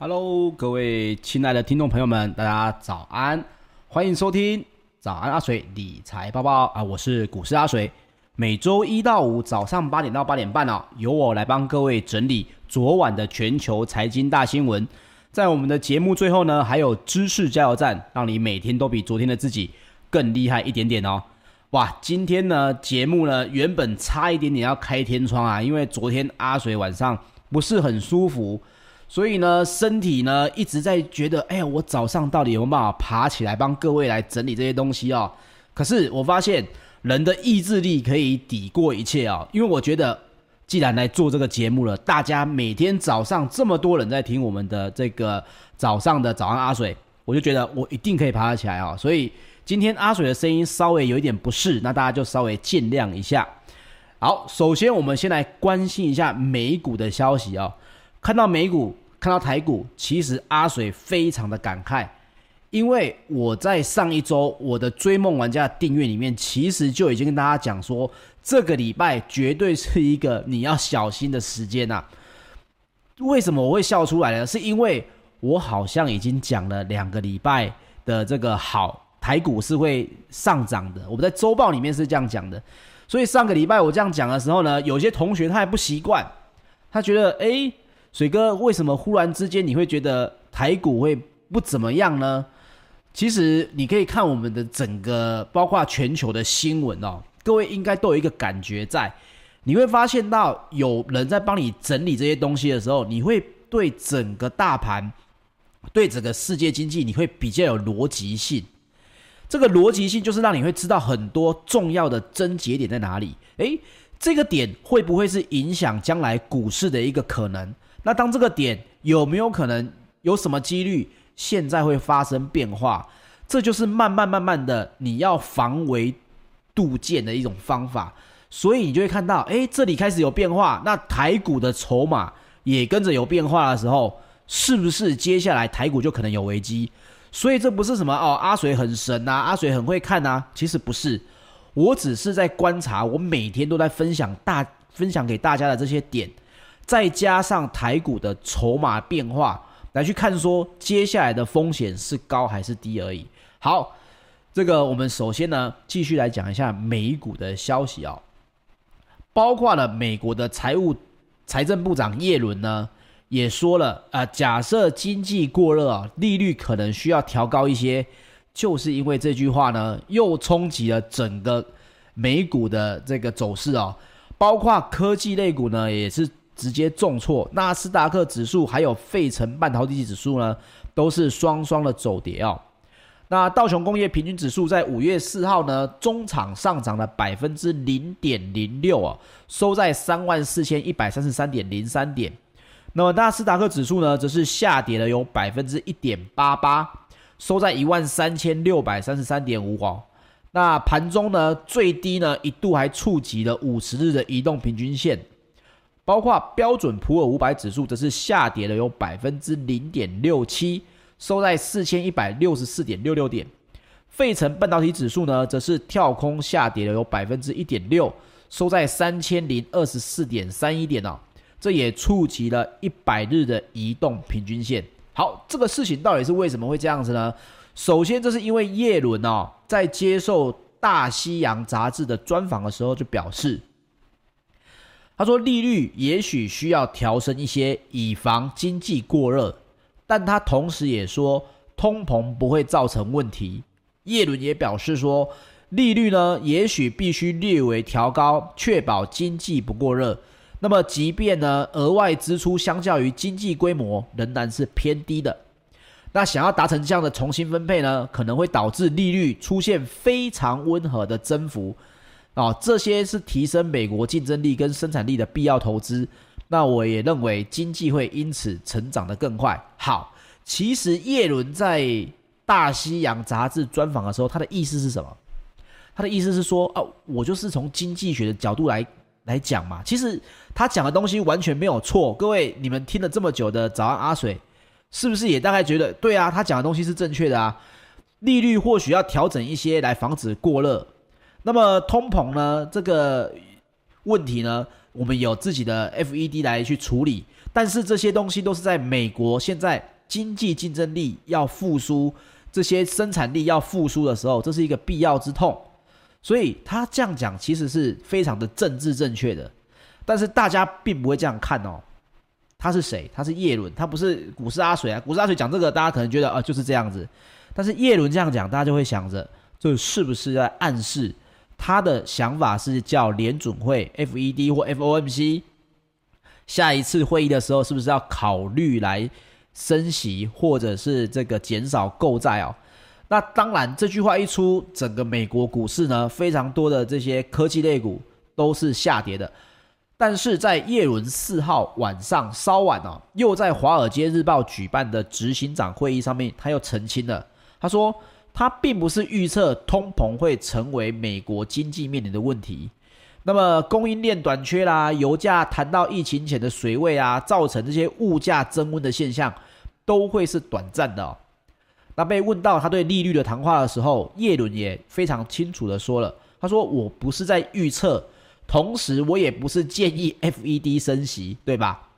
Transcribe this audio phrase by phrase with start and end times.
[0.00, 3.44] Hello，各位亲爱的听众朋友们，大家早安，
[3.88, 4.64] 欢迎收听
[5.00, 7.90] 早安阿水理财报报啊，我是股市阿水，
[8.36, 14.86] 每周一到五早上八点到八点半哦，由我来帮各位整理昨晚的全球财经大新闻，
[15.32, 19.68] 在我们的节目最后呢，还有知识加油站，让你每天都比昨天的自己
[20.08, 21.20] 更厉害一点点哦。
[21.70, 27.18] 哇，今天呢节目呢原本差一点点要开天窗啊，因为昨天阿水晚上
[27.50, 28.62] 不是很舒服。
[29.08, 35.32] 所以呢，身体呢一直在觉得，哎呀，我早上到底有没有办法爬起来帮各位来整理这些东西哦？
[35.72, 36.64] 可是我发现
[37.02, 40.16] 人的意志力可以抵过一切哦，因为我觉得
[40.66, 45.42] 既然来做这个节目了，大家每天早上这么多人在听我们的这个
[45.78, 46.94] 早上的早安阿水，
[47.24, 48.94] 我就觉得我一定可以爬得起来哦。
[48.98, 49.32] 所以
[49.64, 53.48] 今天阿水的声音稍微有一点不适，那大家就稍微见谅一下。
[54.18, 57.72] 好，首先我们先来关心一下美股的消息哦。
[58.20, 62.06] 看到美股，看到台股，其实阿水非常的感慨，
[62.70, 68.10] 因为我在上一周我的追梦玩家订阅里面，其实就已经跟大家讲说，
[68.42, 72.04] 这个礼拜绝对是一个你要小心的时间呐。
[73.20, 74.46] 为什么我会笑出来呢？
[74.46, 75.04] 是因为
[75.40, 77.72] 我好像已经讲了两个礼拜
[78.04, 82.62] 的这个好台股是会上涨的，我们在周报里面是这样讲的，
[83.06, 86.24] 所以上个礼拜我这样讲的时候呢，有些同学他还不习惯，
[86.90, 87.72] 他觉得诶。
[88.18, 91.14] 水哥，为什么忽然之间你会觉得台股会
[91.52, 92.44] 不怎么样呢？
[93.14, 99.14] 其实你可以看我们的整个，包括全球的新闻哦，各位应该都有一个感觉在，
[99.62, 105.12] 你会发现到有人在帮你整理这些东西的时候，你会对整个大盘、
[105.92, 108.64] 对整个世界经济，你会比较有逻辑性。
[109.48, 113.36] 这个逻辑性就是让你会知道很多重要的症结点在哪里。
[113.58, 113.78] 诶，
[114.18, 117.72] 这个点会不会是影响将来股市的一个可能？
[118.02, 119.92] 那当这个点有没有可能
[120.22, 123.06] 有什么几率现在会发生变化？
[123.46, 126.14] 这就是慢慢慢慢的你要防微
[126.74, 128.12] 杜渐的一种方法。
[128.50, 132.32] 所以你就会看到，哎，这里开始有变化，那台股的筹码
[132.64, 136.90] 也跟着有变化的时候，是不是接下来台股就可能有危机？
[137.30, 141.20] 所以这不是什么哦，阿水很神呐，阿水很会看呐，其实不是，
[141.74, 146.30] 我只是在观察，我每天都在分享大分享给大家的这些点。
[146.88, 149.62] 再加上台股的筹码变化，
[149.92, 153.26] 来去看说接下来的风险是高还是低而已。
[153.58, 153.94] 好，
[154.54, 158.22] 这个我们首先呢继续来讲一下美股的消息哦，
[159.34, 160.96] 包括了美国的财务
[161.44, 162.88] 财政部长耶伦呢
[163.28, 168.06] 也说了啊、假设经济过热啊，利率可能需要调高一些，
[168.54, 171.62] 就是因为这句话呢又冲击了整个
[172.14, 173.94] 美股的这个走势哦，
[174.38, 176.26] 包括科技类股呢也是。
[176.58, 180.56] 直接重挫，纳斯达克指数还有费城半导体指数呢，
[180.92, 182.60] 都是双双的走跌哦。
[183.28, 189.16] 那道琼工业平均指数在五月四号呢，中场上涨了百分之零点零六啊，
[189.46, 192.32] 收在三万四千一百三十三点零三点。
[192.94, 196.90] 那么纳斯达克指数呢，则是下跌了有百分之一点八八，
[197.38, 200.02] 收在一万三千六百三十三点五哦。
[200.50, 205.16] 那盘中呢，最低呢一度还触及了五十日的移动平均线。
[206.08, 210.82] 包括标准普尔五百指数则是下跌了有百分之零点六七，
[211.18, 213.46] 收在四千一百六十四点六六点。
[214.08, 218.10] 费城半导体指数呢，则是跳空下跌了有百分之一点六，
[218.48, 221.18] 收在三千零二十四点三一点哦。
[221.60, 224.82] 这也触及了一百日的移动平均线。
[225.12, 227.34] 好，这个事情到底是为什么会这样子呢？
[227.74, 233.60] 首先，这是因为叶伦哦，在接受大西洋杂志的专访的时候就表示。
[235.18, 239.52] 他说：“利率也许需要调升一些，以防经济过热，
[240.06, 241.44] 但他同时也说，
[241.76, 243.64] 通膨不会造成问题。”
[244.04, 245.28] 耶伦也表示说
[245.70, 250.16] ：“利率呢，也许必须略微调高，确保经济不过热。
[250.60, 255.36] 那么，即便呢，额外支出相较于经济规模仍然是偏低的，
[256.12, 261.74] 那想要达成这样的重新分配呢，可能会导致利率出现非常温和的增幅。”
[262.38, 266.06] 哦，这些是提升美国竞争力跟生产力的必要投资。
[266.46, 269.60] 那我也认为经济会因此成长得更快。
[269.76, 270.14] 好，
[270.44, 271.84] 其实叶伦在
[272.46, 275.16] 大西洋杂志专访的时候，他的意思是什么？
[275.96, 278.86] 他的意思是说，哦，我就是从经济学的角度来
[279.24, 279.82] 来讲嘛。
[279.82, 280.18] 其实
[280.54, 282.14] 他讲的东西完全没有错。
[282.14, 284.40] 各位，你们听了这么久的早安阿水，
[284.92, 286.30] 是不是也大概觉得对啊？
[286.30, 287.60] 他讲的东西是正确的啊。
[288.20, 290.86] 利率或许要调整一些来防止过热。
[291.42, 292.68] 那么通膨呢？
[292.70, 293.32] 这个
[294.04, 294.66] 问题呢？
[294.92, 302.12] 我们有自己的 FED 来去处理，但是这些东西都是在美国现在经济竞争力要复苏，
[302.50, 305.56] 这些生产力要复苏的时候，这是一个必要之痛。
[306.20, 309.48] 所以他这样讲其实是非常的政治正确的，
[310.04, 311.80] 但是大家并不会这样看哦。
[312.58, 313.08] 他是谁？
[313.14, 314.98] 他是叶伦，他不是股市阿水啊。
[314.98, 317.08] 股市阿水讲这个，大家可能觉得啊、就是这样子，
[317.54, 319.28] 但是叶伦这样讲，大家就会想着，
[319.60, 321.14] 这是不是在暗示
[321.58, 325.42] 他的想法是叫联准会 FED 或 FOMC
[326.46, 329.10] 下一次会议的时候，是不是要考虑来
[329.52, 332.54] 升息，或者是这个减少购债哦？
[333.08, 338.00] 那当然，这句话一出，整个美国股市呢，非常多的这些科技类股
[338.34, 339.30] 都是下跌的。
[339.96, 347.26] 但是在叶伦四号晚上稍晚哦，又在《华尔街日报》举办的执行长会议上面，他又澄清了。
[347.60, 347.92] 他说，
[348.32, 352.70] 他并不是预测通膨会成为美国经济面临的问题。
[353.24, 359.34] 那么供应链短缺啦，油价谈到疫情前的水位啊，造成这些物价增温的现象，
[359.84, 361.16] 都会是短暂的。
[361.94, 368.02] 那被问到他对利率的谈话的时候，叶伦也非常清楚的说了，他说：“我不是在预测，
[368.46, 371.88] 同时我也不是建议 FED 升息，对吧？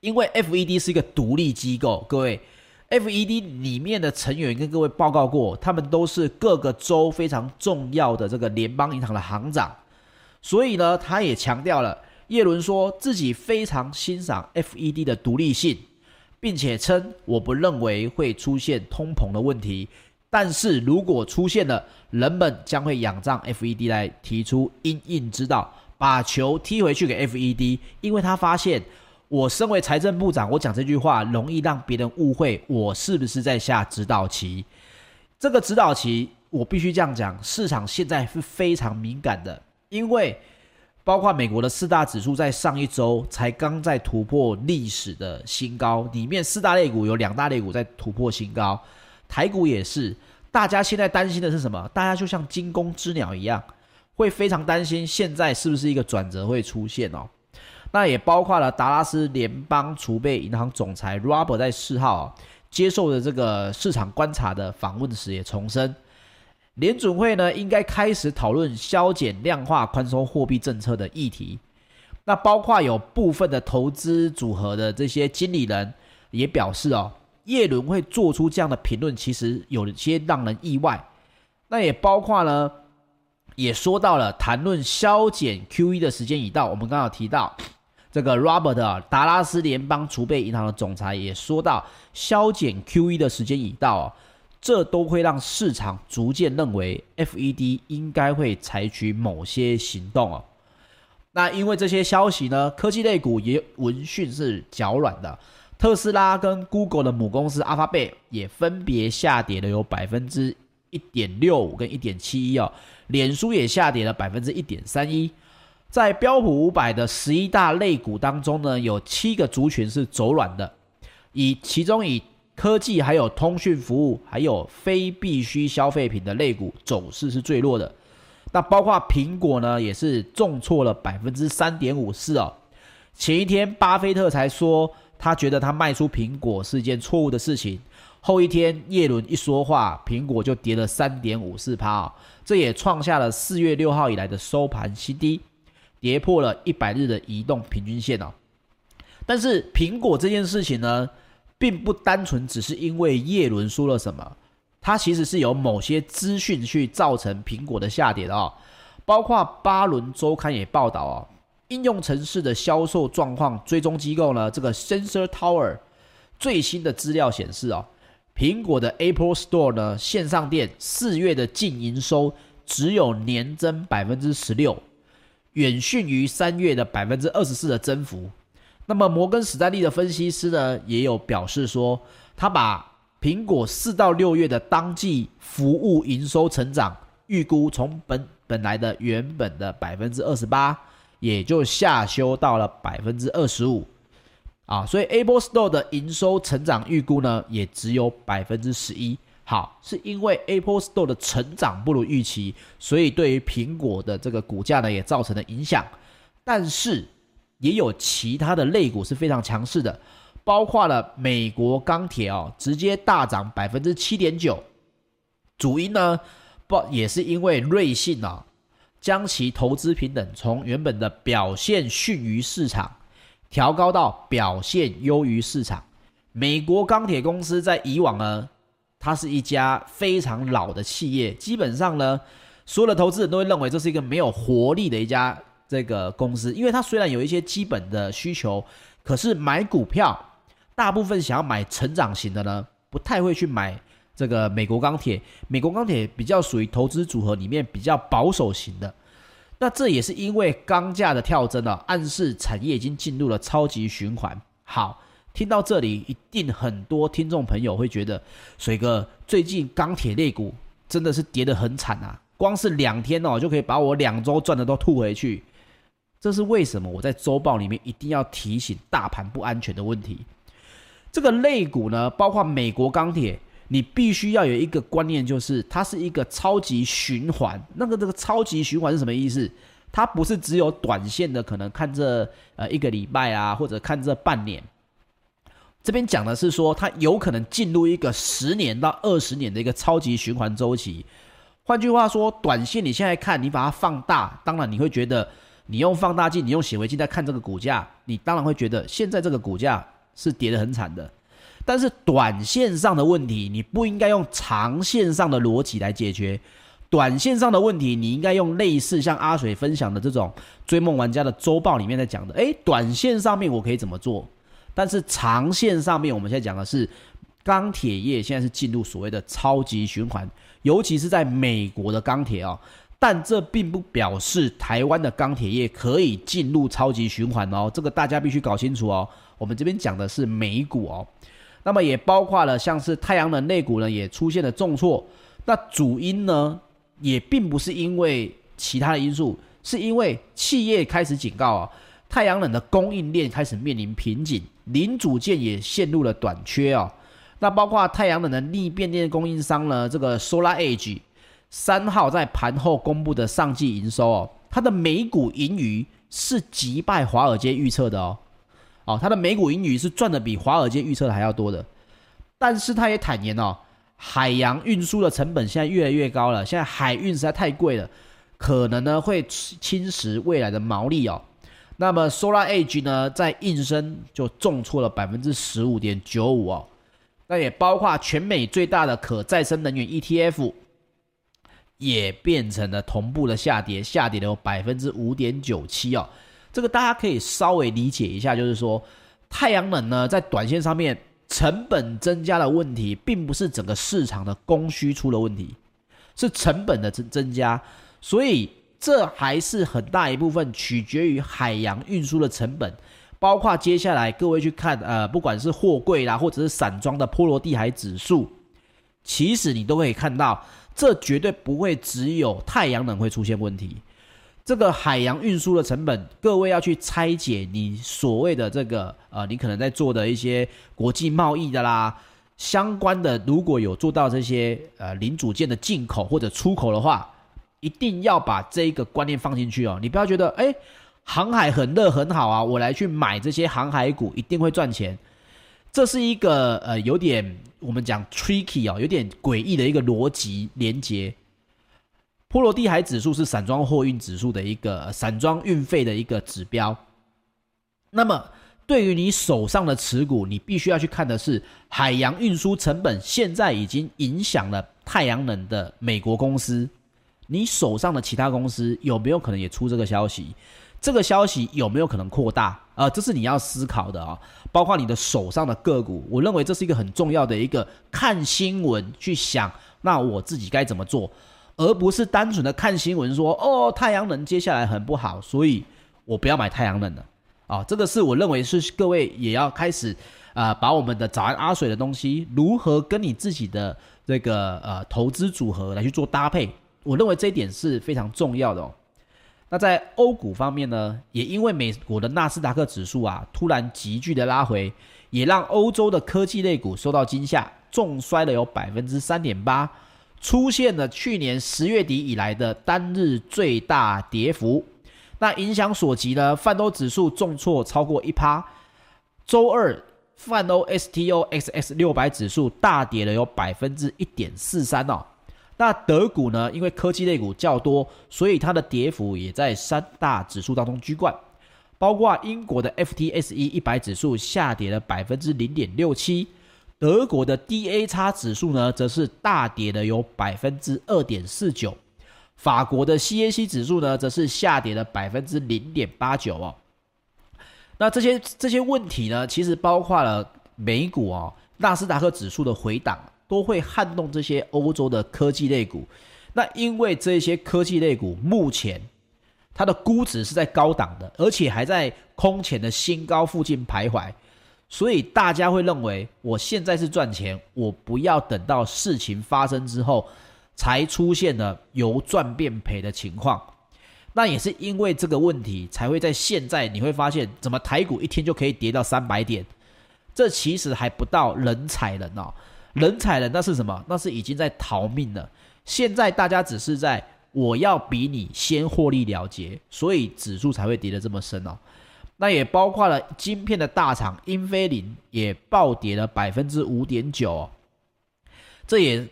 [0.00, 2.38] 因为 FED 是一个独立机构，各位
[2.90, 9.74] ，FED 里面的成员跟各位报告过，他们都是各个州非常重要的这个联邦银行的行长，
[10.40, 15.78] 所以呢，他也强调了，叶伦说自己非常欣赏 FED 的独立性。”
[16.38, 19.88] 并且称，我不认为会出现通膨的问题，
[20.30, 28.80] 但是如果出现了，人们将会仰仗 FED 来提出因应之道，把球踢回去给 FED，因为他发现
[29.28, 34.64] 我身为财政部长，我讲这句话容易让别人误会我是不是在下指导棋。
[35.38, 40.38] 这个指导棋，我必须这样讲，市场现在是非常敏感的，因为。
[41.04, 48.76] 包括美国的四大指数在上一周才刚在突破历史的新高，里面四大类股有两大类股在突破新高，
[49.28, 50.16] 台股也是。
[50.50, 51.88] 大家现在担心的是什么？
[51.94, 53.62] 大家就像惊弓之鸟一样，
[54.16, 57.24] 会非常担心现在是不是一个转折会出现哦。
[57.92, 62.34] 那也包括了达拉斯联邦储备银行总裁 Robert 在四号
[62.70, 65.94] 接受的这个市场观察的访问时也重申。
[66.74, 71.58] 联准会呢，应该开始讨论削减量化宽松货币政策的议题。
[72.24, 75.94] 那包括有部分的投资组合的这些经理人
[76.32, 77.10] 也表示哦，
[77.44, 81.02] 叶伦会做出这样的评论，其实有些让人意外。
[81.68, 82.70] 那也包括呢，
[83.54, 86.66] 也说到了谈论削减 QE 的时间已到。
[86.66, 87.56] 我们刚刚有提到
[88.16, 94.10] 这个 Robert 达拉斯联邦储备银行的总裁也说到，削减 QE 的时间已到。
[94.58, 100.42] 这都会让市场逐渐认为 FED 应该会采取某些行动哦。
[101.32, 105.38] 那因为这些消息呢，科技类股也闻讯是脚软的。
[105.76, 110.56] 特斯拉跟 Google 的母公司 Alphabet 也分别下跌了有百分之
[110.88, 112.72] 一点六五跟一点七一哦。
[113.08, 115.30] 脸书也下跌了百分之一点三一。
[115.88, 120.70] 在标普五百的十一大类股当中呢，有七个族群是走软的，
[121.32, 122.22] 以其中以
[122.54, 127.94] 科技还有通讯服务，还有非必需消费品的类股走势是最弱的。
[128.52, 132.52] 那包括苹果呢，也是重挫了百分之三点五四哦。
[133.14, 137.80] 前一天巴菲特才说他觉得他卖出苹果是一件错误的事情，
[138.20, 142.12] 后一天耶伦一说话，苹果就跌了三点五四趴哦，
[142.44, 145.40] 这也创下了四月六号以来的收盘新低，
[146.00, 148.32] 跌破了一百日的移动平均线哦。
[149.24, 151.08] 但是苹果这件事情呢，
[151.58, 154.36] 并不单纯只是因为叶伦说了什么，
[154.80, 158.52] 它其实是有某些资讯去造成苹果的下跌的哦。
[159.04, 161.28] 包括巴伦周刊也报道哦，
[161.68, 165.78] 应用城市的销售状况追踪机构呢，这个 Sensor Tower
[166.38, 167.84] 最新的资料显示哦，
[168.36, 172.34] 苹果的 Apple Store 呢，线上店四月的净营收
[172.64, 174.76] 只有年增百分之十六，
[175.56, 178.30] 远逊于三月的百分之二十四的增幅。
[178.84, 182.00] 那么摩根史丹利的分析师呢，也有表示说，
[182.36, 186.94] 他把苹果四到六月的当季服务营收成长
[187.26, 190.78] 预估从本本来的原本的百分之二十八，
[191.20, 193.84] 也就下修到了百分之二十五，
[194.66, 199.18] 啊，所以 Apple Store 的营收成长预估呢，也只有百分之十一。
[199.46, 205.82] 好，是因为 Apple Store 的成长不如预期，所以对于苹果的这个股价呢，也造成了影响，
[206.44, 207.08] 但是。
[207.58, 209.98] 也有其他的类股是非常强势的，
[210.44, 214.62] 包括了美国钢铁哦，直接大涨百分之七点九。
[215.56, 216.20] 主因呢，
[216.66, 218.44] 不也是因为瑞信啊，
[219.00, 222.94] 将其投资平等从原本的表现逊于市场
[223.48, 225.82] 调高到表现优于市场。
[226.32, 228.46] 美国钢铁公司在以往呢，
[228.98, 232.20] 它是一家非常老的企业，基本上呢，
[232.64, 235.38] 所有的投资人都会认为这是一个没有活力的一家
[235.68, 238.64] 这个公司，因为它虽然有一些基本的需求，
[239.04, 240.18] 可是买股票，
[240.74, 243.80] 大部分想要买成长型的呢，不太会去买
[244.16, 245.20] 这个美国钢铁。
[245.46, 248.92] 美国钢铁比较属于投资组合里面比较保守型的。
[249.58, 254.40] 那这也是因为钢价的跳增啊，暗示产业已经进入了超级循环。
[254.64, 255.00] 好。
[255.36, 258.20] 听到这里，一定很多听众朋友会觉得，
[258.56, 260.54] 水哥最近钢铁类股
[260.88, 262.18] 真的是跌得很惨啊！
[262.38, 265.44] 光是两天哦，就可以把我两周赚的都吐回去。
[266.18, 266.88] 这是为什么？
[266.88, 270.20] 我在周报里面一定要提醒大盘不安全的问题。
[271.12, 273.38] 这个类股呢，包括美国钢铁，
[273.68, 277.62] 你必须要有一个观念，就是它是一个超级循环。
[277.74, 279.50] 那个这个超级循环是什么意思？
[279.92, 284.62] 它不是只有短线的，可能看这呃一个礼拜啊，或者看这半年。
[285.86, 291.06] 这边讲的是说，它有可能进入一个十年到二十年的一个超级循环周期。
[291.62, 295.28] 换句话说，短线你现在看，你把它放大，当然你会觉得，
[295.66, 301.08] 你用放大镜，你用显微镜在看这个股价，你当然会觉得现在这个股价是跌得很惨的。
[301.64, 306.40] 但是短线上的问题，你不应该用长线上的逻辑来解决。
[306.90, 310.32] 短线上的问题，你应该用类似像阿水分享的这种
[310.66, 314.28] 追梦玩家的周报里面在讲的，诶，短线上面我可以怎么做？
[314.76, 316.86] 但是长线上面，我们现在讲的是
[317.42, 320.28] 钢铁业现在是进入所谓的超级循环，
[320.60, 322.58] 尤其是在美国的钢铁哦。
[322.98, 329.08] 但这并不表示台湾的钢铁业可以进入超级循环哦，这个大家必须搞清楚哦。
[329.38, 331.06] 我们这边讲的是美股哦，
[331.62, 335.02] 那么也包括了像是太阳能类股呢，也出现了重挫。
[335.46, 336.60] 那主因呢，
[337.00, 341.70] 也并不是因为其他的因素，是因为企业开始警告啊。
[342.08, 346.90] 太阳能的供应链开始面临瓶颈，零组件也陷入了短缺哦。
[347.38, 351.00] 那包括太阳能的逆变电供应商呢，这个 SolarEdge
[351.50, 358.16] 三号在盘后公布的上季营收哦，它的每股盈余是击败华尔街预测的哦。
[358.86, 361.64] 哦，它的每股盈余是赚的比华尔街预测的还要多的。
[362.38, 363.56] 但是他也坦言哦，
[363.96, 367.88] 海洋运输的成本现在越来越高了，现在海运实在太贵了，
[368.36, 371.20] 可能呢会侵蚀未来的毛利哦。
[371.78, 376.66] 那么 SolarEdge 呢，在应声就重挫了百分之十五点九五哦，
[377.26, 380.54] 那也包括全美最大的可再生能源 ETF，
[381.76, 386.08] 也变成了同步的下跌，下跌了百分之五点九七哦。
[386.50, 388.82] 这个大家可以稍微理解一下，就是说
[389.28, 390.96] 太阳能呢，在短线上面
[391.28, 395.54] 成本增加的问题，并不是整个市场的供需出了问题，
[396.16, 397.62] 是成本的增增加，
[398.00, 398.48] 所以。
[398.78, 402.72] 这还是很大一部分取决于海洋运输的成本，
[403.18, 408.30] 包括接下来各位去看，呃，不管是货柜啦，或者是散装的波罗的海指数，
[409.02, 413.78] 其实你都可以看到，这绝对不会只有太阳能会出现问题。
[414.44, 421.96] 这个海洋运输的成本，各位要去拆解你所谓的这个，呃，你可能在做的一些国际贸易的啦，
[422.36, 427.10] 相关的，如果有做到这些呃零组件的进口或者出口的话。
[427.60, 430.54] 一定要把这一个观念放进去哦，你不要觉得哎，
[431.02, 434.96] 航海很热很好啊，我来去买这些航海股一定会赚钱，
[435.72, 441.14] 这是一个呃有点我们讲 tricky 哦，有点诡异的一个逻辑连接。
[442.28, 446.76] 波罗的海指数是散装货运指数的一个散装运费的一个指标，
[447.90, 448.22] 那么
[448.66, 456.68] 对于你手上的持股，你必须要去看的是海洋运输成本现在已经影响了太阳能的美国公司。
[457.26, 460.34] 你手上的其他公司有没有可能也出这个消息？
[460.80, 462.44] 这个消息有没有可能扩大？
[462.74, 464.18] 啊、呃，这是你要思考的啊、
[464.52, 471.10] 包括你的手上的个股，我认为这是一个很重要的一个看新闻去想，那我自己该怎么做，
[471.56, 475.64] 而不是单纯的看新闻说哦，太阳能接下来很不好，所以
[476.04, 477.04] 我不要买太阳能了
[477.46, 479.96] 啊、这个是我认为是各位也要开始
[480.34, 483.74] 啊、把我们的早安阿水的东西如何跟你自己的
[484.06, 486.52] 这个呃投资组合来去做搭配。
[486.86, 488.72] 我认为这一点是非常重要的哦。
[489.48, 494.72] 那在欧股方面呢，也因为美国的纳斯达克指数啊突然急剧的拉回，
[495.10, 499.70] 也让欧洲的科技类股受到惊吓，重摔了有百分之三点八，
[500.20, 504.64] 出现了去年十月底以来的单日最大跌幅。
[505.18, 508.44] 那影响所及呢，泛欧指数重挫超过一趴。
[509.24, 509.80] 周二，
[510.16, 515.04] 泛欧 STOXX 六百指数大跌了有百分之一点四三哦。
[515.56, 521.14] 那德股呢，因为科技类股较多，所以它的跌幅也在三大指数当中居冠。
[521.78, 526.26] 包括英国的 FTSE 一百指数下跌了百分之零点六七，
[526.78, 531.76] 德国的 DAX 指数呢，则是大跌了有百分之二点四九，
[532.36, 536.54] 法国的 CAC 指数呢，则是下跌了百分之零点八九哦。
[537.76, 545.86] 那这些这些问题呢，其实包括了美股哦，纳斯达克指数的回档，都会撼动这些欧洲的科技类股。
[546.32, 548.80] 那因为这些科技类股目前，
[549.54, 554.12] 它的估值是在高档的，而且还在空前的新高附近徘徊，
[554.68, 560.06] 所以大家会认为我现在是赚钱，我不要等到事情发生之后
[560.54, 563.40] 才出现了由赚变赔的情况。
[564.12, 569.44] 那也是因为这个问题，才会在现在你会发现，怎么台股一天就可以跌到三百点？
[570.14, 572.32] 这其实还不到人踩人哦，
[572.76, 573.84] 人踩人那是什么？
[573.88, 575.28] 那是已经在逃命了。
[575.64, 577.04] 现在大家只是在。
[577.32, 581.54] 我要比你先获利了结，所以指数才会跌得这么深哦。
[582.16, 587.50] 那也包括了晶片的大厂英飞凌也暴跌了百分之五点九哦。
[588.66, 589.06] 这也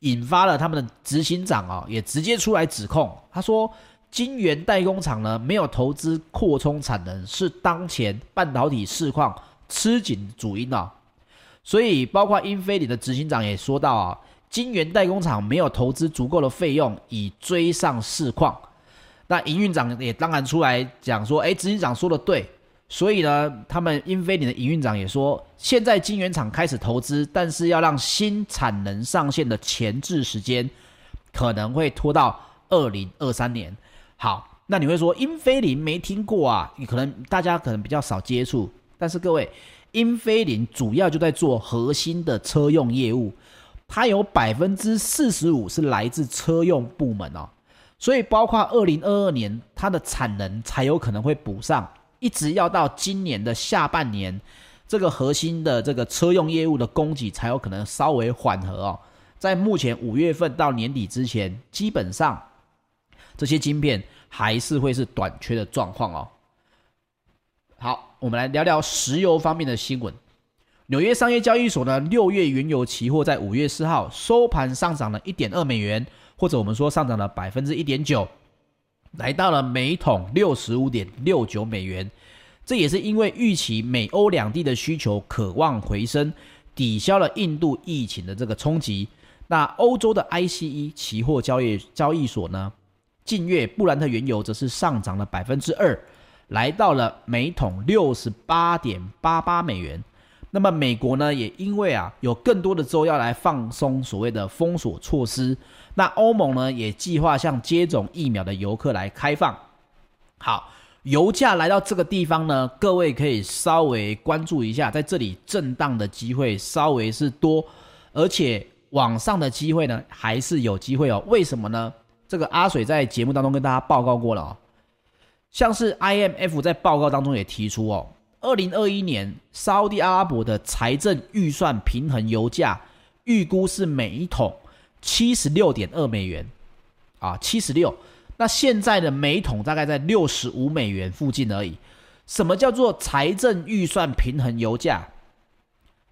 [0.00, 3.72] 引发了他们的执行长啊，也直接出来指控，他说
[4.10, 10.92] 晶圆代工厂呢没有投资扩充产能，是当前半导体市况吃紧主因啊。
[11.66, 14.16] 所以包括英飞凌的执行长也说到啊。
[14.48, 18.56] 晶圆代工厂没有投资足够的费用以追上市况，
[19.26, 22.48] 那营运长也当然出来讲说，哎，执行长说的对，
[22.88, 30.70] 所以呢，他们英飞凌的营运长也说，现在晶圆厂开始投资，但是要让新产能上线的前置时间
[31.32, 33.76] 可能会拖到二零二三年。
[34.16, 36.72] 好，那你会说英飞凌没听过啊？
[36.76, 39.50] 你可能大家可能比较少接触，但是各位，
[39.92, 43.32] 英飞凌主要就在做核心的车用业务。
[43.88, 47.48] 它有百分之四十五是来自车用部门哦，
[48.00, 54.40] 所以包括二零二二年它的产能才有可能会补上，一直要到今年的下半年，
[54.88, 58.98] 这个核心的这个车用业务的供给才有可能稍微缓和哦。
[59.38, 62.42] 在目前五月份到年底之前，基本上
[63.36, 66.26] 这些晶片还是会是短缺的状况哦。
[67.86, 70.12] 好，我们来聊聊石油方面的新闻。
[70.86, 76.04] 纽约商业交易所呢，六月原油期货在五月四号收盘上涨了一点二美元，
[76.36, 78.26] 或者我们说上涨了百分之一点九，
[79.12, 82.10] 来到了每桶六十五点六九美元。
[82.64, 86.32] 这也是因为预期美欧两地的需求可望回升，
[86.74, 89.06] 抵消了印度疫情的这个冲击。
[89.46, 92.72] 那欧洲的 ICE 期货交易交易所呢，
[93.24, 95.96] 近月布兰特原油则是上涨了百分之二，
[96.48, 100.02] 来到了每桶六十八点八八美元。
[100.50, 105.56] 那么美国呢，也因为啊有更多的州要来放松所谓的封锁措施，
[105.94, 109.54] 那欧盟呢也计划向接种疫苗的游客来开放。
[110.38, 110.70] 好，
[111.02, 117.62] 油价来到这个地方呢，各位可以稍微关注一下，在这里震荡的机会稍微是多，
[118.12, 121.22] 而且往上的机会呢还是有机会哦。
[121.26, 121.92] 为什么呢？
[122.28, 124.56] 这个阿水在节目当中跟大家报告过了哦，
[125.50, 128.06] 像是 IMF 在报告当中也提出哦。
[128.40, 132.80] 二零二一年，沙特阿拉伯的财政预算平衡油价
[133.24, 134.54] 预估是每一桶
[135.00, 136.46] 七十六点二美元，
[137.18, 137.94] 啊，七十六。
[138.36, 141.76] 那现在的每一桶大概在六十五美元附近而已。
[142.26, 145.08] 什么叫做财政预算平衡油价？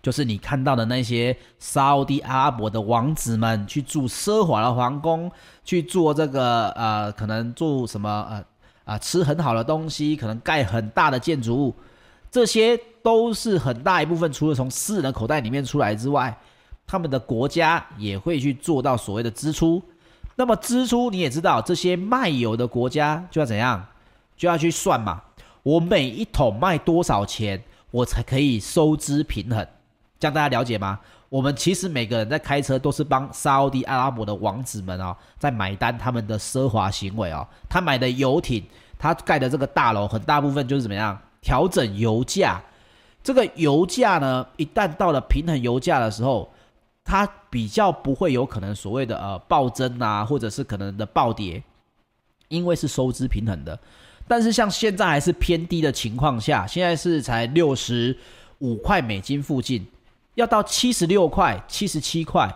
[0.03, 5.31] 就是你看到的那些沙特阿拉伯的王子们去住奢华的皇宫，
[5.65, 8.45] 去做这个呃，可能住什么呃
[8.85, 11.75] 啊、吃很好的东西，可能盖很大的建筑物。
[12.31, 16.37] 这些都是很大一部分，除了从私人的口袋里面出来之外，
[16.87, 19.83] 他们的国家也会去做到所谓的支出。
[20.37, 23.87] 那么支出你也知道，这些卖油的国家就要怎样，
[24.37, 25.23] 就要去算嘛。
[25.63, 29.67] 我每一桶卖多少钱，我才可以收支平衡？
[30.25, 30.99] 这样大家了解吗？
[31.29, 37.47] 我们其实每个人在开车都是帮沙乌地阿拉伯的王子们啊、哦，在买单他们的奢华行为、哦。
[37.69, 38.65] 他买的游艇，
[38.99, 41.19] 他盖的这个大楼，很大部分就是怎么样？
[41.43, 42.59] 调整油价，
[43.23, 46.51] 这个油价呢，一旦到了平衡油价的时候，
[47.05, 51.63] 它比较不会有可能所谓的呃暴增啊，或者是可能的暴跌，
[52.49, 53.79] 因为是收支平衡的。
[54.27, 58.17] 但是像现在还是偏低的情况下，现在是才六十
[58.61, 59.87] 五块美金附近，
[60.35, 62.49] 要到七十六块、七十七块，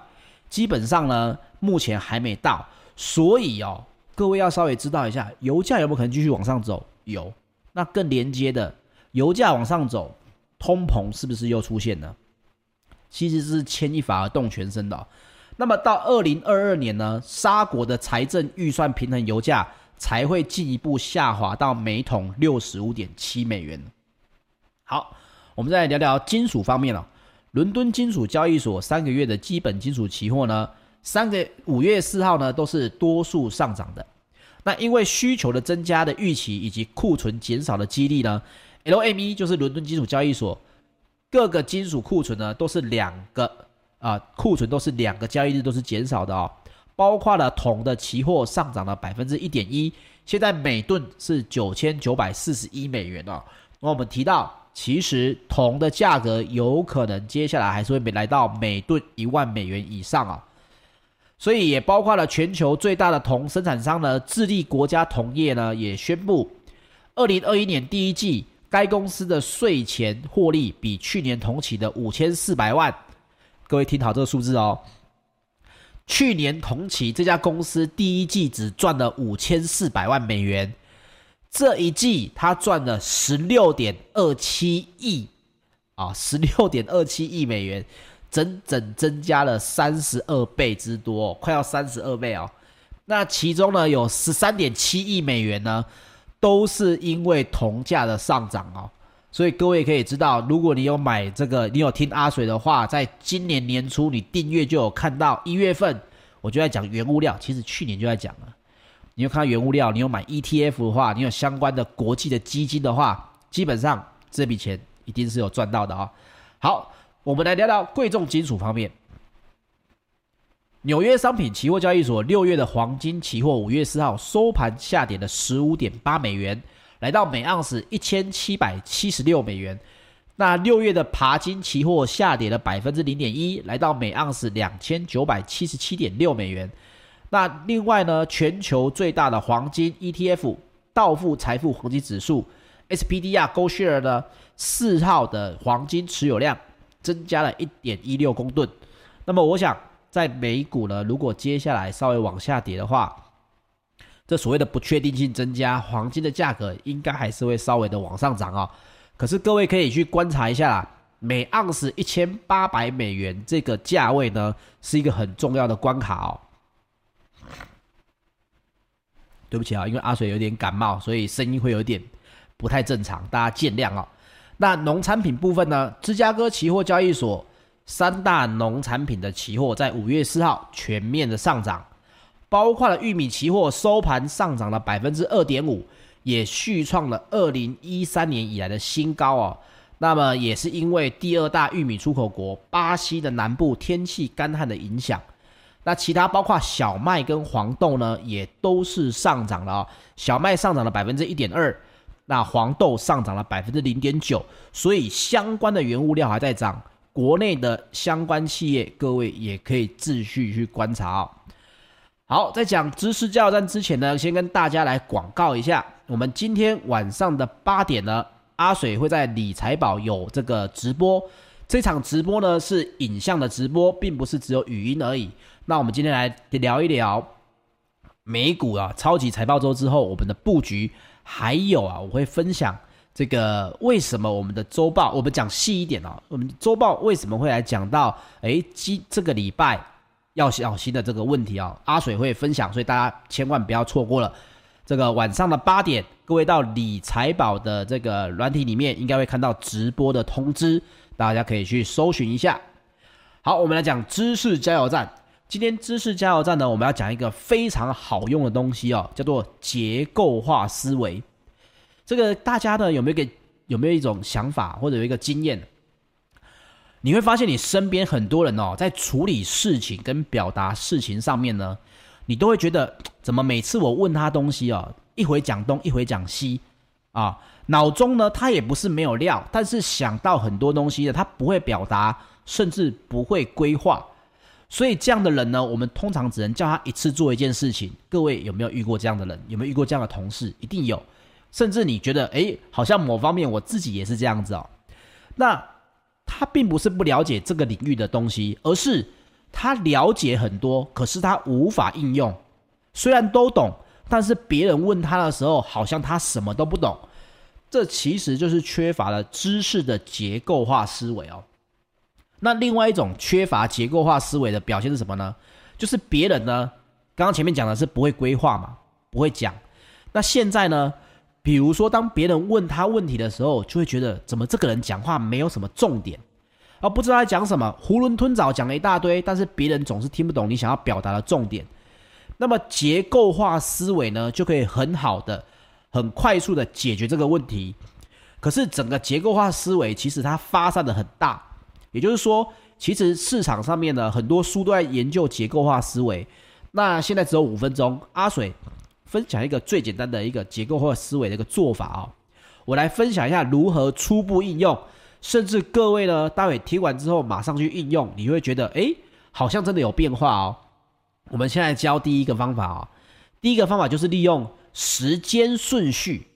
[0.49, 2.67] 基本上呢目前还没到。
[2.97, 6.85] 所以哦，各位要稍微知道一下，油价有没有可能继续往上走？
[7.05, 7.33] 有。
[7.73, 8.75] 那更连接的，
[9.13, 10.17] 油价往上走，
[10.59, 12.17] 通膨是不是又出现了？
[13.09, 15.07] 其实是牵一发而动全身的。
[15.57, 23.81] 那么到二零二二年呢，沙国的财政预算平衡油价才会进一步下滑到每桶六十五点七美元。
[24.85, 25.15] 好，
[25.55, 27.07] 我们再来聊聊金属方面了。
[27.53, 30.69] 伦敦金属交易所三个月的基本金属期货呢，
[31.03, 34.07] 三个五月四号呢都是多数上涨的。
[34.65, 38.43] 那因为需求的增加的预期以及库存减少的激励呢
[38.85, 40.61] ，LME 就是伦敦金属交易所
[41.31, 43.51] 各个金属库存呢都是两个。
[44.01, 46.49] 啊，库存都是两个交易日都是减少的哦，
[46.95, 49.93] 包括了铜的期货上涨了百分之一点一，
[50.25, 53.43] 现在每吨是九千九百四十一美元哦。
[53.81, 60.45] 那我们提到，其实铜的价格有可能接下来还是会来到每吨一万美元以上啊，
[61.37, 66.49] 所以也包括了全球最大的铜生产商呢，智利国家铜业呢也宣布，
[67.17, 72.95] 二零二一年第一季该公司的税前获利比去年同期的五千四百万。
[73.67, 74.79] 各位听好这个数字哦，
[76.07, 80.73] 去年同期这家公司第一季只赚了五千四百万美元，
[81.51, 85.27] 这一季它赚了十六点二七亿
[85.95, 87.85] 啊，十六点二七亿美元，
[88.31, 92.49] 整整增加了三十二倍之多，快要三十二倍哦。
[93.07, 95.85] 那其中呢，有十三点七亿美元呢，
[96.39, 98.89] 都是因为铜价的上涨哦。
[99.33, 106.01] 所以各位可以知道，如果你有买这个，你有听阿水的话，在今年年初你订阅就有看到一月份
[106.41, 108.55] 我就在讲原物料，其实去年就在讲了。
[109.19, 114.01] 你有看原物料，你有买 ETF 的话，你有相关的国际的基金的话，基本上
[114.31, 116.09] 这笔钱一定是有赚到的啊、
[116.61, 116.93] 好，
[117.25, 118.89] 我们来聊聊贵重金属方面。
[120.83, 126.63] 纽约商品期货交易所六月的黄金期货五月四号收盘下跌了十五点八美元。
[127.01, 129.77] 来到每盎司一千七百七十六美元，
[130.37, 136.71] 那六月的爬金期货下跌了百分之零点一，来到每盎司两千九百七十七点六美元。
[137.31, 140.57] 那另外呢，全球最大的黄金 ETF
[140.93, 142.45] 道富财富黄金指数
[142.89, 144.25] SPDR Gold Share 呢，
[144.57, 146.57] 四号的黄金持有量
[147.03, 148.69] 增加了一点一六公吨。
[149.27, 149.77] 那么我想，
[150.11, 153.15] 在美股呢，如果接下来稍微往下跌的话，
[154.27, 158.69] 这所谓的不确定性增加，黄金的价格应该还是会稍微的往上涨哦。
[159.19, 160.89] 可是各位可以去观察一下啦，
[161.19, 166.41] 每盎司一千八百美元这个价位呢，是一个很重要的关卡哦。
[169.49, 172.03] 对不起啊，因为阿水有点感冒，所以声音会有点
[172.57, 174.07] 不太正常，大家见谅哦。
[174.57, 177.45] 那农产品部分呢，芝加哥期货交易所
[177.87, 181.85] 三大农产品的期货在五月四号全面的上涨。
[182.51, 185.87] 包括了玉米期货收盘上涨了百分之二点五，
[186.23, 189.59] 也续创了二零一三年以来的新高哦。
[189.99, 195.21] 那么也是因为第二大玉米出口国巴西的南部天气干旱的影响。
[195.89, 199.87] 那其他包括小麦跟黄豆呢，也都是上涨了哦。
[200.17, 201.75] 小麦上涨了百分之一点二，
[202.27, 204.45] 那黄豆上涨了百分之零点九。
[204.71, 206.79] 所以相关的原物料还在涨，
[207.11, 211.31] 国内的相关企业，各位也可以继续去观察哦。
[212.27, 218.23] 好，在讲知识加油站之前呢，先跟大家来广告一下，我们今天晚上的八点呢，
[218.57, 221.23] 阿水会在理财宝有这个直播。
[221.67, 225.31] 这场直播呢是影像的直播，并不是只有语音而已。
[225.71, 227.23] 那我们今天来聊一聊
[228.25, 230.91] 美股啊，超级财报周之后我们的布局，
[231.23, 232.75] 还有啊，我会分享
[233.13, 239.79] 这个为什么我们的周报，我们讲细一点啊，我们周报为什么会来讲到，诶，今这个礼拜。
[240.35, 244.33] 要小心的这个问题啊，阿水会分享，所以大家千万不要错过了。
[244.87, 250.81] 这个晚上的八点，各位到理财宝的这个软体里面，应该会看到直播的通知，
[251.17, 252.59] 大家可以去搜寻一下。
[253.43, 255.13] 好，我们来讲知识加油站。
[255.49, 261.23] 今天知识加油站呢，我们要讲一个非常好用的东西哦，叫做结构化思维。
[262.05, 263.27] 这个大家呢有没有个
[263.67, 265.67] 有没有一种想法或者有一个经验？
[267.01, 271.79] 你会发现，你身边很多人哦，在处理事情跟表达事情上面呢，
[272.27, 276.61] 你都会觉得，怎么每次我问他东西哦，一会讲东，一会讲西，
[277.13, 284.05] 啊，脑中呢他也不是没有料，但是想到很多东西的，他不会表达，甚至不会规划，
[284.69, 287.93] 所以这样的人呢，我们通常只能叫他一次做一件事情。
[288.09, 289.41] 各位有没有遇过这样的人？
[289.49, 290.55] 有没有遇过这样的同事？
[290.61, 291.03] 一定有，
[291.53, 294.69] 甚至你觉得，诶，好像某方面我自己也是这样子哦，
[295.37, 295.63] 那。
[296.31, 299.05] 他并不是不了解这个领域的东西，而是
[299.51, 302.33] 他了解很多，可是他无法应用。
[302.93, 303.73] 虽然都懂，
[304.11, 306.95] 但是别人问他的时候，好像他什么都不懂。
[307.71, 311.43] 这其实就是缺乏了知识的结构化思维哦。
[312.41, 315.35] 那另外一种缺乏结构化思维的表现是什么呢？
[315.77, 316.71] 就是别人呢，
[317.15, 318.77] 刚刚前面讲的是不会规划嘛，
[319.11, 319.55] 不会讲。
[320.13, 320.93] 那现在呢，
[321.43, 326.19] 比如说当别人问他问题的时候，就会觉得怎么这个人讲话没有什么重点，
[326.81, 331.67] 而不知道在讲什么，囫囵吞枣讲了一大堆，但是别人总是听不懂你想要表达的重点。
[332.37, 335.45] 那么结构化思维呢，就可以很好的、
[335.91, 337.75] 很快速的解决这个问题。
[338.41, 341.43] 可是整个结构化思维其实它发散的很大。
[341.91, 346.27] 也就是说，其实市场上面呢，很多书都在研究结构化思维。
[346.73, 348.53] 那现在只有五分钟，阿水
[349.05, 352.13] 分享一个最简单的一个结构化思维的一个做法哦。
[352.67, 354.79] 我来分享一下如何初步应用，
[355.23, 358.95] 甚至各位呢，待会听完之后马上去应用，你会觉得诶，
[359.31, 360.57] 好像真的有变化哦。
[361.31, 362.89] 我们现在教第一个方法哦，
[363.41, 366.29] 第一个方法就是利用时间顺序，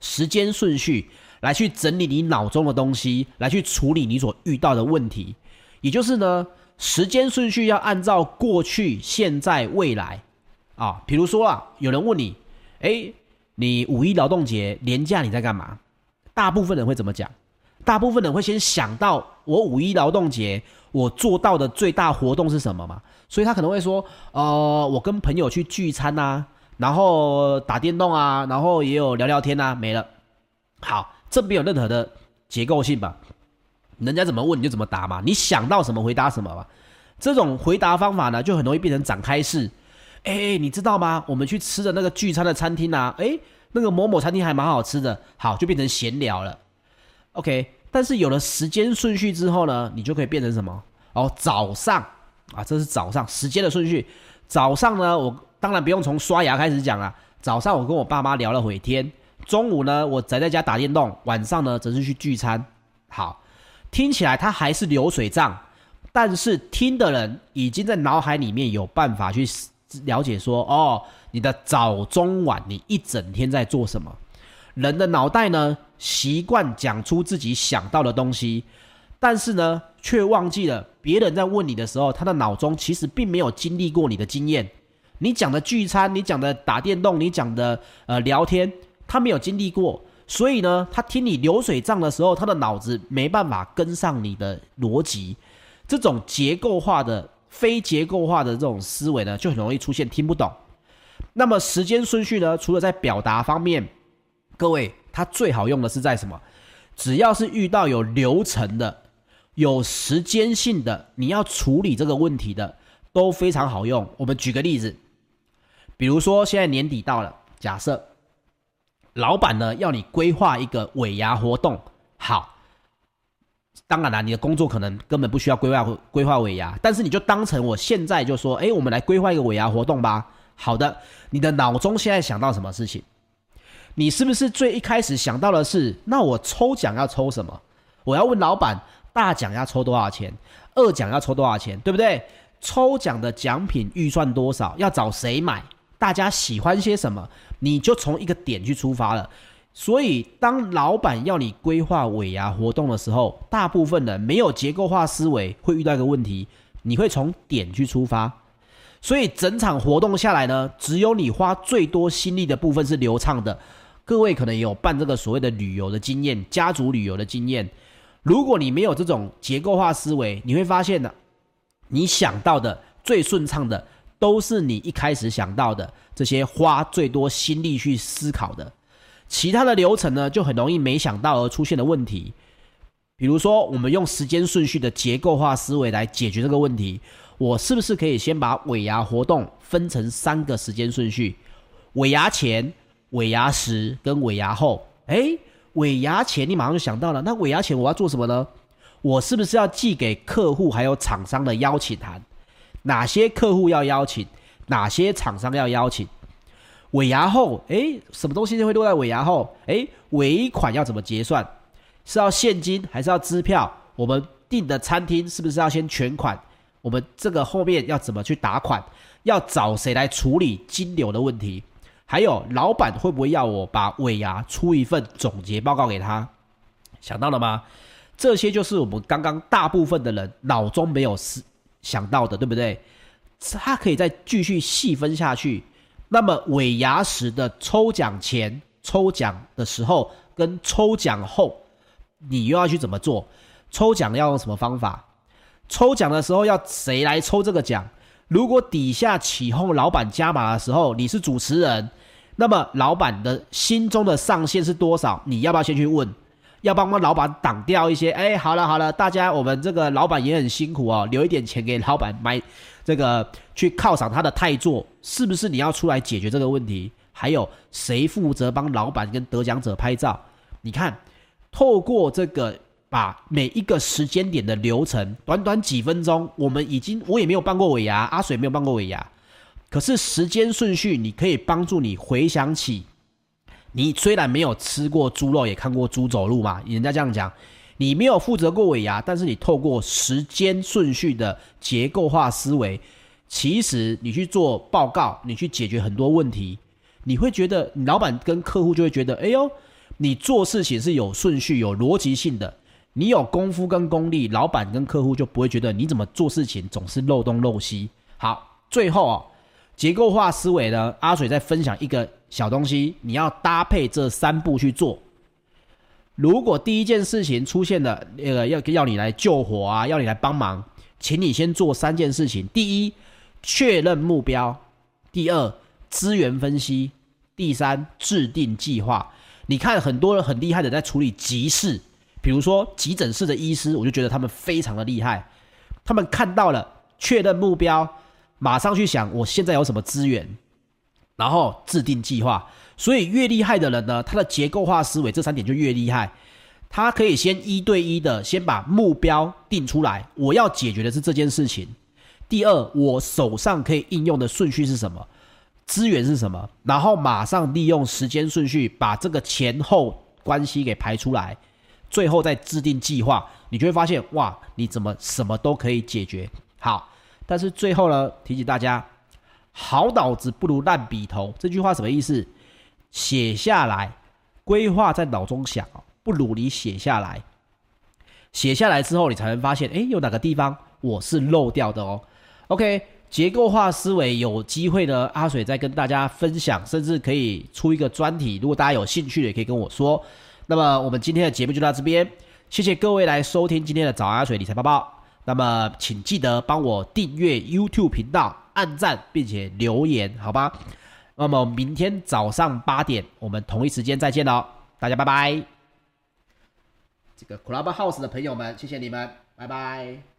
[0.00, 1.08] 时间顺序。
[1.40, 5.34] 来去整理你脑中的东西，来去处理你所遇到的问题，
[5.80, 6.46] 也就是呢，
[6.76, 10.22] 时间顺序要按照过去、现在、未来
[10.76, 11.02] 啊。
[11.06, 12.34] 比如说啊，有人问你，
[12.80, 13.14] 诶，
[13.54, 15.78] 你五一劳动节年假你在干嘛？
[16.34, 17.30] 大部分人会怎么讲？
[17.84, 20.60] 大部分人会先想到我五一劳动节
[20.92, 23.00] 我做到的最大活动是什么嘛？
[23.28, 26.44] 所以他可能会说，呃，我跟朋友去聚餐啊，
[26.76, 30.04] 然后打电动啊，然后也有聊聊天啊，没了。
[30.80, 31.12] 好。
[31.30, 32.08] 这没有任何的
[32.48, 33.16] 结构性吧？
[33.98, 36.66] 人家怎么问你就怎么答嘛，你想到什么回答什么吧。
[37.18, 39.68] 这种回答方法呢，就很容易变成展开式。
[40.22, 41.24] 哎，你知道吗？
[41.26, 43.36] 我们去吃的那个聚餐的餐厅啊，哎，
[43.72, 45.20] 那个某某餐厅还蛮好吃的。
[45.36, 46.56] 好，就变成闲聊了。
[47.32, 50.82] OK，但是有了时间顺序之后呢，你就可以变成什么？
[51.14, 52.00] 哦，早上
[52.54, 54.06] 啊，这是早上时间的顺序。
[54.46, 57.12] 早上呢，我当然不用从刷牙开始讲啊。
[57.40, 59.10] 早上我跟我爸妈聊了会天。
[59.48, 62.62] 中午呢，我宅在家打电动；晚上呢，则是去聚餐。
[63.08, 63.42] 好，
[63.90, 65.58] 听起来它还是流水账，
[66.12, 69.48] 但是听的人已经在脑海里面有办法去
[70.04, 74.14] 了解说：哦，你的早中晚，你一整天在做什么？
[74.74, 78.62] 人的脑袋呢，习惯讲出自己想到的东西，
[79.18, 84.68] 但是呢，却忘记了别人在问你的时候，他的脑中其实并没有经历过你的经验。
[85.20, 88.70] 你讲的聚餐，你讲的打电动，你讲的呃聊天。
[89.08, 95.36] 他没有经历过，所以呢，他听你流水账的时候，他的脑子没办法跟上你的逻辑。
[95.86, 100.52] 这种结构化的、非结构化的这种思维呢，就很容易出现听不懂。
[101.32, 103.88] 那么时间顺序呢，除了在表达方面，
[104.58, 106.38] 各位，它最好用的是在什么？
[106.94, 109.04] 只要是遇到有流程的、
[109.54, 112.76] 有时间性的，你要处理这个问题的，
[113.12, 114.06] 都非常好用。
[114.18, 114.94] 我们举个例子，
[115.96, 118.07] 比如说现在年底到了，假设。
[119.18, 121.76] 老板呢，要你规划一个尾牙活动，
[122.18, 122.54] 好，
[123.88, 130.24] 当然了，你的工作可能根本不需要规划规划尾牙，但是你就当成我现在就说，哎，我们来规划一个尾牙活动吧。
[130.54, 130.96] 好的，
[131.30, 133.02] 你的脑中现在想到什么事情？
[133.96, 137.60] 你是不是最一开始想到的是，那我抽奖要抽什么？
[138.04, 138.80] 我要问老板，
[139.12, 140.32] 大奖要抽多少钱？
[140.76, 141.76] 二奖要抽多少钱？
[141.80, 142.24] 对不对？
[142.60, 144.76] 抽奖的奖品预算多少？
[144.78, 145.60] 要找谁买？
[145.98, 147.28] 大家喜欢些什么？
[147.58, 149.28] 你就从一个点去出发了。
[149.74, 156.48] 所以，当老板要你规划尾牙活动的时候，大部分人没有结构化思维，会遇到一个问题：
[156.82, 158.32] 你会从点去出发。
[159.00, 163.56] 所以，整场活动下来呢，只有你花最多心力的部分是流畅的。
[164.04, 167.68] 各位可能也有办这个所谓的旅游的经验，家族旅游的经验。
[168.22, 171.12] 如果你没有这种结构化思维，你会发现呢，
[171.88, 173.86] 你想到的最顺畅的。
[174.18, 178.72] 都是你一开始想到的这些花最多心力去思考的，
[179.28, 182.32] 其他的流程呢，就很容易没想到而出现的问题。
[183.16, 187.00] 比如说，我们用时间顺序的结构化思维来解决这个问题，
[187.36, 191.36] 我是不是可以先把尾牙活动分成三个时间顺序？
[191.94, 192.72] 尾牙前、
[193.10, 194.86] 尾牙时跟尾牙后。
[195.06, 195.38] 诶，
[195.72, 198.46] 尾牙前你马上就想到了，那尾牙前我要做什么呢？
[199.00, 202.22] 我是不是要寄给客户还有厂商的邀请函？
[202.82, 204.26] 哪些客户要邀请？
[204.66, 206.06] 哪些厂商要邀请？
[206.92, 209.54] 尾牙后，诶，什么东西会落在尾牙后？
[209.66, 211.46] 诶，尾款要怎么结算？
[212.04, 213.70] 是要现金还是要支票？
[213.94, 216.38] 我们订的餐厅是不是要先全款？
[216.80, 218.82] 我们这个后面要怎么去打款？
[219.24, 221.62] 要找谁来处理金流的问题？
[222.06, 226.26] 还有，老板会不会要我把尾牙出一份总结报告给他？
[227.00, 227.62] 想到了吗？
[228.16, 231.42] 这些就是我们刚刚大部分的人脑中没有思。
[231.82, 232.80] 想到的对不对？
[233.58, 235.62] 他可以再继续细分下去。
[236.08, 241.60] 那么尾牙时的抽奖前、抽奖的时候跟抽奖后，
[242.28, 243.28] 你又要去怎么做？
[243.70, 245.04] 抽奖要用什么方法？
[245.68, 247.86] 抽奖的时候要谁来抽这个奖？
[248.26, 251.90] 如果底下起哄老板加码的时候，你是主持人，
[252.36, 255.22] 那么老板的心中的上限是多少？
[255.26, 256.12] 你要不要先去问？
[256.60, 258.10] 要帮帮老板挡掉一些？
[258.10, 262.40] 哎，好了好了，大家我们这个老板也很辛苦哦，留一点钱给老板买
[262.84, 265.48] 这个去犒赏他的太座，是不是？
[265.48, 266.90] 你要出来解决这个问题？
[267.12, 270.20] 还有谁负责帮老板跟得奖者拍照？
[270.60, 270.96] 你看，
[271.50, 272.56] 透过这个。
[272.90, 279.06] 把每一个时间点的流程，短短几分钟，我们已经我也没有办过尾牙，阿水没有办过尾牙，
[279.68, 282.86] 可是时间顺序，你可以帮助你回想起，
[283.72, 287.32] 你虽然没有吃过猪肉，也看过猪走路嘛，人家这样讲，
[287.76, 292.80] 你没有负责过尾牙，但是你透过时间顺序的结构化思维，
[293.28, 296.58] 其实你去做报告，你去解决很多问题，
[297.04, 299.50] 你会觉得，你老板跟客户就会觉得，哎呦，
[299.98, 302.54] 你做事情是有顺序、有逻辑性的。
[302.94, 307.88] 你有功夫跟功力，老板跟客户就不会觉得你怎么做事情总是漏东漏西。
[308.16, 309.24] 好，最后哦，
[309.78, 314.98] 结构化思维呢，阿水再分享一个小东西，你要搭配这三步去做。
[316.16, 320.64] 如果第一件事情出现了，那个要要你来救火啊，要你来帮忙，
[320.98, 322.92] 请你先做三件事情：第一，
[323.40, 324.52] 确认目标；
[325.12, 325.54] 第二，
[325.88, 326.90] 资源分析；
[327.36, 329.12] 第三，制定计划。
[329.46, 331.80] 你看很多人很厉害的在处理急事。
[332.20, 335.24] 比如说急诊室的医师，我就觉得他们非常的厉害。
[335.84, 336.66] 他们看到了，
[336.98, 337.88] 确认目标，
[338.38, 340.28] 马上去想我现在有什么资源，
[341.16, 342.48] 然后制定计划。
[342.76, 346.12] 所以越厉害的人呢，他的结构化思维这三点就越厉害。
[346.70, 351.66] 他可以先一对一的先把目标定出来，我要解决的是这件事情。
[352.28, 355.08] 第二，我手上可以应用的顺序是什么？
[355.64, 356.48] 资源是什么？
[356.62, 361.36] 然后马上利用时间顺序把这个前后关系给排出来。
[361.90, 366.28] 最后再制定计划，你就会发现哇，你怎么什么都可以解决。
[366.58, 366.86] 好，
[367.30, 368.82] 但是最后呢，提醒大家，
[369.52, 372.26] 好脑子不如烂笔头，这句话什么意思？
[372.90, 373.92] 写下来，
[374.44, 375.68] 规划在脑中想，
[376.02, 377.22] 不如你写下来。
[378.32, 382.00] 写下来之后，你才能发现，诶，有哪个地方我是漏掉的哦。
[382.46, 390.02] OK，结构化思维有机会呢，阿水再跟大家分享，甚至可以出一个专题，如果大家有兴趣的，也可以跟我说。
[390.46, 392.10] 那么我们今天的节目就到这边，
[392.48, 394.97] 谢谢各位来收听今天的早安阿水理财报报。
[395.28, 400.50] 那么请记得帮我订阅 YouTube 频道、按赞并且留言，好吧？
[401.16, 404.42] 那么明天早上八点我们同一时间再见喽，
[404.78, 405.42] 大家拜拜。
[407.14, 409.06] 这个 Clubhouse 的朋友们，谢谢你们，
[409.36, 410.17] 拜拜。